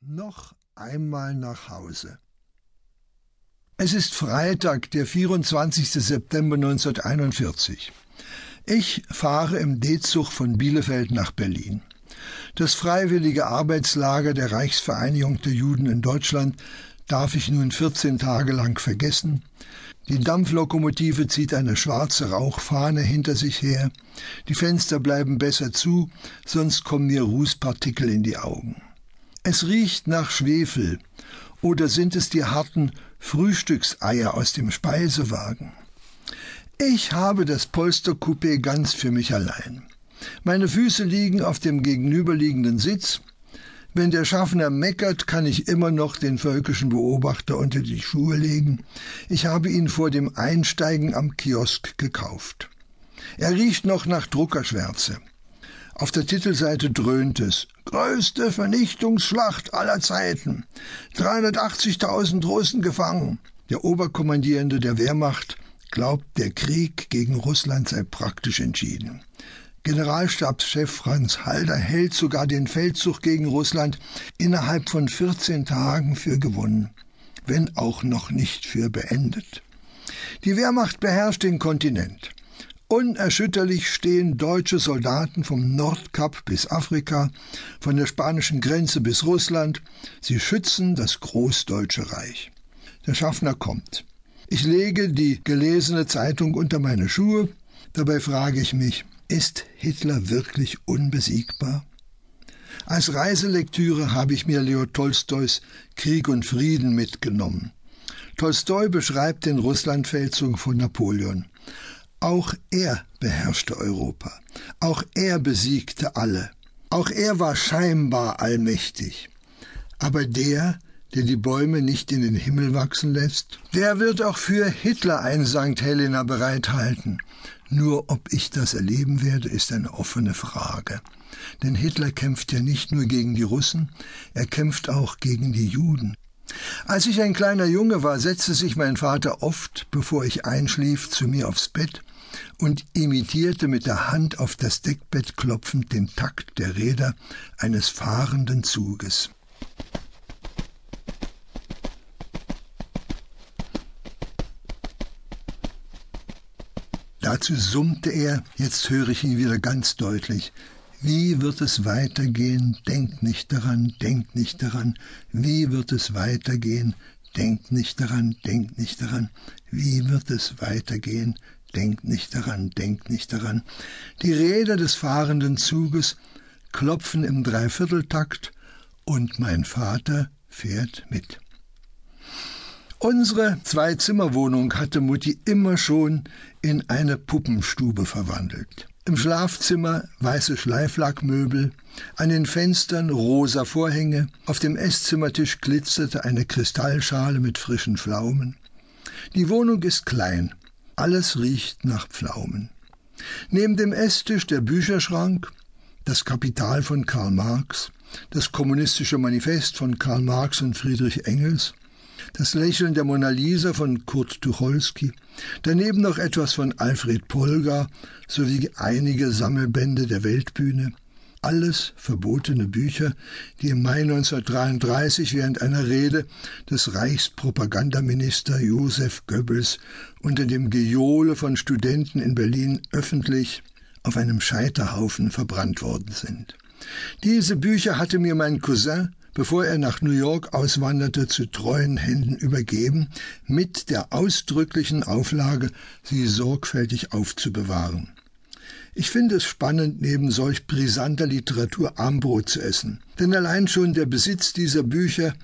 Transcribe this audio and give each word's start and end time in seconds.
noch 0.00 0.54
einmal 0.74 1.34
nach 1.34 1.68
Hause. 1.68 2.18
Es 3.76 3.92
ist 3.94 4.14
Freitag, 4.14 4.90
der 4.92 5.06
24. 5.06 5.90
September 5.90 6.56
1941. 6.56 7.92
Ich 8.66 9.02
fahre 9.10 9.58
im 9.58 9.80
D-Zug 9.80 10.30
von 10.30 10.58
Bielefeld 10.58 11.10
nach 11.10 11.30
Berlin. 11.32 11.82
Das 12.54 12.74
freiwillige 12.74 13.46
Arbeitslager 13.46 14.34
der 14.34 14.52
Reichsvereinigung 14.52 15.40
der 15.42 15.52
Juden 15.52 15.86
in 15.86 16.02
Deutschland 16.02 16.56
darf 17.06 17.34
ich 17.34 17.50
nun 17.50 17.70
14 17.70 18.18
Tage 18.18 18.52
lang 18.52 18.78
vergessen. 18.78 19.44
Die 20.08 20.18
Dampflokomotive 20.18 21.26
zieht 21.26 21.54
eine 21.54 21.76
schwarze 21.76 22.30
Rauchfahne 22.30 23.00
hinter 23.00 23.36
sich 23.36 23.62
her. 23.62 23.90
Die 24.48 24.54
Fenster 24.54 25.00
bleiben 25.00 25.38
besser 25.38 25.72
zu, 25.72 26.10
sonst 26.46 26.84
kommen 26.84 27.06
mir 27.06 27.22
Rußpartikel 27.22 28.08
in 28.08 28.22
die 28.22 28.36
Augen. 28.36 28.76
Es 29.50 29.66
riecht 29.66 30.08
nach 30.08 30.30
Schwefel. 30.30 30.98
Oder 31.62 31.88
sind 31.88 32.14
es 32.14 32.28
die 32.28 32.44
harten 32.44 32.92
Frühstückseier 33.18 34.34
aus 34.34 34.52
dem 34.52 34.70
Speisewagen? 34.70 35.72
Ich 36.76 37.12
habe 37.12 37.46
das 37.46 37.72
Polstercoupé 37.72 38.58
ganz 38.58 38.92
für 38.92 39.10
mich 39.10 39.32
allein. 39.32 39.84
Meine 40.44 40.68
Füße 40.68 41.02
liegen 41.02 41.40
auf 41.40 41.60
dem 41.60 41.82
gegenüberliegenden 41.82 42.78
Sitz. 42.78 43.22
Wenn 43.94 44.10
der 44.10 44.26
Schaffner 44.26 44.68
meckert, 44.68 45.26
kann 45.26 45.46
ich 45.46 45.66
immer 45.66 45.92
noch 45.92 46.18
den 46.18 46.36
völkischen 46.36 46.90
Beobachter 46.90 47.56
unter 47.56 47.80
die 47.80 48.02
Schuhe 48.02 48.36
legen. 48.36 48.84
Ich 49.30 49.46
habe 49.46 49.70
ihn 49.70 49.88
vor 49.88 50.10
dem 50.10 50.36
Einsteigen 50.36 51.14
am 51.14 51.38
Kiosk 51.38 51.96
gekauft. 51.96 52.68
Er 53.38 53.52
riecht 53.52 53.86
noch 53.86 54.04
nach 54.04 54.26
Druckerschwärze. 54.26 55.16
Auf 55.98 56.12
der 56.12 56.26
Titelseite 56.26 56.90
dröhnt 56.92 57.40
es. 57.40 57.66
Größte 57.84 58.52
Vernichtungsschlacht 58.52 59.74
aller 59.74 59.98
Zeiten. 59.98 60.64
380.000 61.16 62.46
Russen 62.46 62.82
gefangen. 62.82 63.40
Der 63.68 63.84
Oberkommandierende 63.84 64.78
der 64.78 64.96
Wehrmacht 64.96 65.58
glaubt, 65.90 66.24
der 66.38 66.50
Krieg 66.52 67.10
gegen 67.10 67.34
Russland 67.34 67.88
sei 67.88 68.04
praktisch 68.04 68.60
entschieden. 68.60 69.22
Generalstabschef 69.82 70.88
Franz 70.88 71.40
Halder 71.40 71.76
hält 71.76 72.14
sogar 72.14 72.46
den 72.46 72.68
Feldzug 72.68 73.20
gegen 73.20 73.46
Russland 73.46 73.98
innerhalb 74.38 74.88
von 74.90 75.08
14 75.08 75.64
Tagen 75.64 76.14
für 76.14 76.38
gewonnen, 76.38 76.90
wenn 77.44 77.76
auch 77.76 78.04
noch 78.04 78.30
nicht 78.30 78.66
für 78.66 78.88
beendet. 78.88 79.62
Die 80.44 80.56
Wehrmacht 80.56 81.00
beherrscht 81.00 81.42
den 81.42 81.58
Kontinent. 81.58 82.30
Unerschütterlich 82.90 83.90
stehen 83.90 84.38
deutsche 84.38 84.78
Soldaten 84.78 85.44
vom 85.44 85.76
Nordkap 85.76 86.46
bis 86.46 86.70
Afrika, 86.70 87.30
von 87.80 87.98
der 87.98 88.06
spanischen 88.06 88.62
Grenze 88.62 89.02
bis 89.02 89.24
Russland. 89.24 89.82
Sie 90.22 90.40
schützen 90.40 90.94
das 90.94 91.20
Großdeutsche 91.20 92.10
Reich. 92.10 92.50
Der 93.06 93.12
Schaffner 93.12 93.52
kommt. 93.52 94.06
Ich 94.48 94.64
lege 94.64 95.10
die 95.10 95.44
gelesene 95.44 96.06
Zeitung 96.06 96.54
unter 96.54 96.78
meine 96.78 97.10
Schuhe. 97.10 97.50
Dabei 97.92 98.20
frage 98.20 98.58
ich 98.58 98.72
mich, 98.72 99.04
ist 99.28 99.66
Hitler 99.76 100.30
wirklich 100.30 100.78
unbesiegbar? 100.86 101.84
Als 102.86 103.12
Reiselektüre 103.12 104.14
habe 104.14 104.32
ich 104.32 104.46
mir 104.46 104.62
Leo 104.62 104.86
Tolstois 104.86 105.60
Krieg 105.94 106.26
und 106.26 106.46
Frieden 106.46 106.94
mitgenommen. 106.94 107.72
Tolstoi 108.38 108.88
beschreibt 108.88 109.44
den 109.44 109.58
Russlandfeldzug 109.58 110.58
von 110.58 110.78
Napoleon. 110.78 111.44
Auch 112.20 112.54
er 112.70 113.04
beherrschte 113.20 113.76
Europa. 113.76 114.32
Auch 114.80 115.02
er 115.14 115.38
besiegte 115.38 116.16
alle. 116.16 116.50
Auch 116.90 117.10
er 117.10 117.38
war 117.38 117.54
scheinbar 117.54 118.40
allmächtig. 118.40 119.28
Aber 119.98 120.26
der, 120.26 120.78
der 121.14 121.22
die 121.22 121.36
Bäume 121.36 121.80
nicht 121.80 122.10
in 122.10 122.22
den 122.22 122.34
Himmel 122.34 122.74
wachsen 122.74 123.14
lässt, 123.14 123.60
der 123.74 124.00
wird 124.00 124.22
auch 124.22 124.36
für 124.36 124.68
Hitler 124.68 125.20
ein 125.20 125.46
St. 125.46 125.80
Helena 125.80 126.22
bereithalten. 126.22 127.18
Nur 127.70 128.10
ob 128.10 128.32
ich 128.32 128.50
das 128.50 128.74
erleben 128.74 129.22
werde, 129.22 129.48
ist 129.48 129.72
eine 129.72 129.92
offene 129.94 130.34
Frage. 130.34 131.00
Denn 131.62 131.74
Hitler 131.74 132.10
kämpft 132.10 132.52
ja 132.52 132.60
nicht 132.60 132.90
nur 132.90 133.04
gegen 133.04 133.34
die 133.34 133.42
Russen, 133.42 133.90
er 134.34 134.46
kämpft 134.46 134.88
auch 134.88 135.18
gegen 135.18 135.52
die 135.52 135.66
Juden. 135.66 136.16
Als 136.86 137.06
ich 137.06 137.20
ein 137.20 137.34
kleiner 137.34 137.66
Junge 137.66 138.02
war, 138.02 138.18
setzte 138.18 138.54
sich 138.54 138.76
mein 138.76 138.96
Vater 138.96 139.42
oft, 139.42 139.86
bevor 139.90 140.24
ich 140.24 140.46
einschlief, 140.46 141.10
zu 141.10 141.28
mir 141.28 141.48
aufs 141.48 141.68
Bett 141.68 142.02
und 142.58 142.84
imitierte 142.92 143.68
mit 143.68 143.86
der 143.86 144.10
Hand 144.10 144.38
auf 144.38 144.56
das 144.56 144.82
Deckbett 144.82 145.36
klopfend 145.36 145.92
den 145.92 146.08
Takt 146.14 146.58
der 146.58 146.76
Räder 146.76 147.14
eines 147.58 147.88
fahrenden 147.88 148.64
Zuges. 148.64 149.30
Dazu 157.20 157.54
summte 157.56 158.10
er, 158.10 158.42
jetzt 158.56 158.88
höre 158.88 159.08
ich 159.08 159.24
ihn 159.24 159.36
wieder 159.36 159.58
ganz 159.58 159.96
deutlich, 159.96 160.52
wie 161.00 161.40
wird 161.40 161.60
es 161.60 161.84
weitergehen? 161.84 162.76
Denkt 162.88 163.22
nicht 163.22 163.52
daran, 163.52 163.94
denkt 164.02 164.34
nicht 164.34 164.62
daran. 164.62 164.98
Wie 165.30 165.70
wird 165.70 165.92
es 165.92 166.14
weitergehen? 166.14 166.94
Denkt 167.36 167.70
nicht 167.70 168.00
daran, 168.00 168.34
denkt 168.44 168.78
nicht 168.78 169.00
daran. 169.00 169.30
Wie 169.70 170.08
wird 170.08 170.30
es 170.30 170.60
weitergehen? 170.60 171.38
Denkt 171.74 172.04
nicht 172.04 172.34
daran, 172.34 172.70
denkt 172.70 173.10
nicht 173.10 173.32
daran. 173.32 173.62
Die 174.22 174.32
Räder 174.32 174.76
des 174.76 174.94
fahrenden 174.94 175.56
Zuges 175.56 176.16
klopfen 176.72 177.22
im 177.22 177.44
Dreivierteltakt 177.44 178.52
und 179.04 179.38
mein 179.38 179.64
Vater 179.64 180.30
fährt 180.48 181.04
mit. 181.10 181.38
Unsere 182.98 183.60
Zwei-Zimmer-Wohnung 183.62 184.74
hatte 184.74 185.00
Mutti 185.00 185.38
immer 185.44 185.76
schon 185.76 186.24
in 186.62 186.88
eine 186.88 187.16
Puppenstube 187.16 188.04
verwandelt. 188.04 188.88
Im 189.08 189.16
Schlafzimmer 189.16 190.04
weiße 190.20 190.58
Schleiflackmöbel, 190.58 191.72
an 192.16 192.28
den 192.28 192.44
Fenstern 192.44 193.08
rosa 193.08 193.64
Vorhänge, 193.64 194.28
auf 194.44 194.58
dem 194.58 194.76
Esszimmertisch 194.76 195.62
glitzerte 195.62 196.24
eine 196.24 196.44
Kristallschale 196.44 197.40
mit 197.40 197.56
frischen 197.56 197.96
Pflaumen. 197.96 198.58
Die 199.34 199.48
Wohnung 199.48 199.82
ist 199.82 200.04
klein, 200.04 200.54
alles 200.94 201.38
riecht 201.38 201.86
nach 201.86 202.06
Pflaumen. 202.06 202.68
Neben 203.48 203.78
dem 203.78 203.94
Esstisch 203.94 204.46
der 204.46 204.60
Bücherschrank, 204.60 205.50
das 206.04 206.26
Kapital 206.26 206.82
von 206.82 207.06
Karl 207.06 207.30
Marx, 207.30 207.90
das 208.28 208.52
kommunistische 208.52 209.16
Manifest 209.16 209.78
von 209.78 209.98
Karl 209.98 210.20
Marx 210.20 210.60
und 210.60 210.76
Friedrich 210.76 211.24
Engels, 211.24 211.72
das 212.32 212.54
Lächeln 212.54 212.94
der 212.94 213.04
Mona 213.04 213.30
Lisa 213.30 213.72
von 213.72 214.06
Kurt 214.06 214.40
Tucholsky, 214.40 215.12
daneben 215.62 216.00
noch 216.00 216.18
etwas 216.18 216.52
von 216.52 216.72
Alfred 216.78 217.28
Polgar 217.28 217.88
sowie 218.26 218.70
einige 218.76 219.30
Sammelbände 219.32 220.06
der 220.06 220.24
Weltbühne, 220.24 220.92
alles 221.42 221.92
verbotene 221.96 222.66
Bücher, 222.66 223.14
die 223.62 223.68
im 223.68 223.82
Mai 223.82 224.02
1933 224.02 225.34
während 225.34 225.62
einer 225.62 225.86
Rede 225.86 226.26
des 226.68 226.94
Reichspropagandaminister 226.94 228.60
Josef 228.60 229.24
Goebbels 229.26 229.78
unter 230.20 230.46
dem 230.46 230.70
Gejohle 230.70 231.36
von 231.36 231.56
Studenten 231.56 232.20
in 232.20 232.34
Berlin 232.34 232.80
öffentlich 232.90 233.62
auf 234.02 234.16
einem 234.16 234.40
Scheiterhaufen 234.40 235.30
verbrannt 235.30 235.82
worden 235.82 236.12
sind. 236.12 236.54
Diese 237.24 237.56
Bücher 237.56 237.98
hatte 237.98 238.18
mir 238.18 238.34
mein 238.34 238.60
Cousin, 238.60 239.14
bevor 239.38 239.64
er 239.64 239.78
nach 239.78 240.02
New 240.02 240.10
York 240.10 240.52
auswanderte, 240.52 241.28
zu 241.28 241.46
treuen 241.46 241.96
Händen 241.96 242.34
übergeben, 242.34 243.06
mit 243.46 243.88
der 243.88 244.12
ausdrücklichen 244.12 245.04
Auflage, 245.04 245.70
sie 246.02 246.26
sorgfältig 246.26 247.12
aufzubewahren. 247.12 248.08
Ich 248.96 249.10
finde 249.10 249.36
es 249.36 249.44
spannend, 249.44 250.02
neben 250.02 250.32
solch 250.32 250.66
brisanter 250.66 251.28
Literatur 251.28 252.00
Armbrot 252.00 252.48
zu 252.48 252.60
essen, 252.60 252.98
denn 253.20 253.32
allein 253.32 253.68
schon 253.68 253.92
der 253.92 254.06
Besitz 254.06 254.54
dieser 254.54 254.82
Bücher 254.82 255.34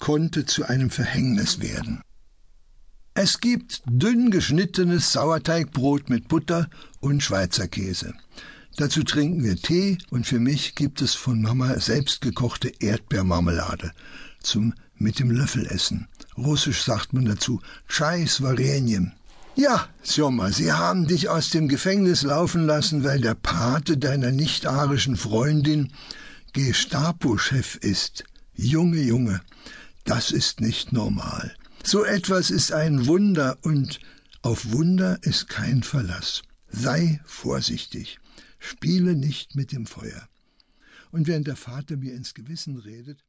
konnte 0.00 0.46
zu 0.46 0.64
einem 0.64 0.90
Verhängnis 0.90 1.60
werden. 1.60 2.02
Es 3.14 3.38
gibt 3.38 3.82
dünn 3.86 4.32
geschnittenes 4.32 5.12
Sauerteigbrot 5.12 6.10
mit 6.10 6.26
Butter 6.26 6.68
und 6.98 7.22
Schweizer 7.22 7.68
Käse. 7.68 8.14
Dazu 8.76 9.04
trinken 9.04 9.44
wir 9.44 9.56
Tee 9.56 9.98
und 10.10 10.26
für 10.26 10.40
mich 10.40 10.74
gibt 10.74 11.00
es 11.00 11.14
von 11.14 11.40
Mama 11.40 11.78
selbstgekochte 11.78 12.72
Erdbeermarmelade 12.80 13.92
zum 14.42 14.74
mit 14.96 15.18
dem 15.18 15.30
Löffel 15.30 15.66
essen. 15.66 16.08
Russisch 16.36 16.82
sagt 16.82 17.12
man 17.12 17.24
dazu 17.24 17.60
Chai 17.88 18.22
s 18.22 18.40
ja, 19.56 19.88
Sjomma, 20.02 20.50
sie 20.50 20.72
haben 20.72 21.06
dich 21.06 21.28
aus 21.28 21.50
dem 21.50 21.68
Gefängnis 21.68 22.22
laufen 22.22 22.66
lassen, 22.66 23.04
weil 23.04 23.20
der 23.20 23.34
Pate 23.34 23.96
deiner 23.96 24.32
nicht-arischen 24.32 25.16
Freundin 25.16 25.92
Gestapo-Chef 26.52 27.76
ist. 27.76 28.24
Junge, 28.56 29.00
Junge, 29.00 29.40
das 30.04 30.32
ist 30.32 30.60
nicht 30.60 30.92
normal. 30.92 31.54
So 31.84 32.04
etwas 32.04 32.50
ist 32.50 32.72
ein 32.72 33.06
Wunder 33.06 33.56
und 33.62 34.00
auf 34.42 34.72
Wunder 34.72 35.18
ist 35.22 35.48
kein 35.48 35.84
Verlass. 35.84 36.42
Sei 36.68 37.20
vorsichtig. 37.24 38.18
Spiele 38.58 39.14
nicht 39.14 39.54
mit 39.54 39.72
dem 39.72 39.86
Feuer. 39.86 40.28
Und 41.10 41.26
während 41.26 41.46
der 41.46 41.56
Vater 41.56 41.96
mir 41.96 42.14
ins 42.14 42.34
Gewissen 42.34 42.76
redet, 42.76 43.24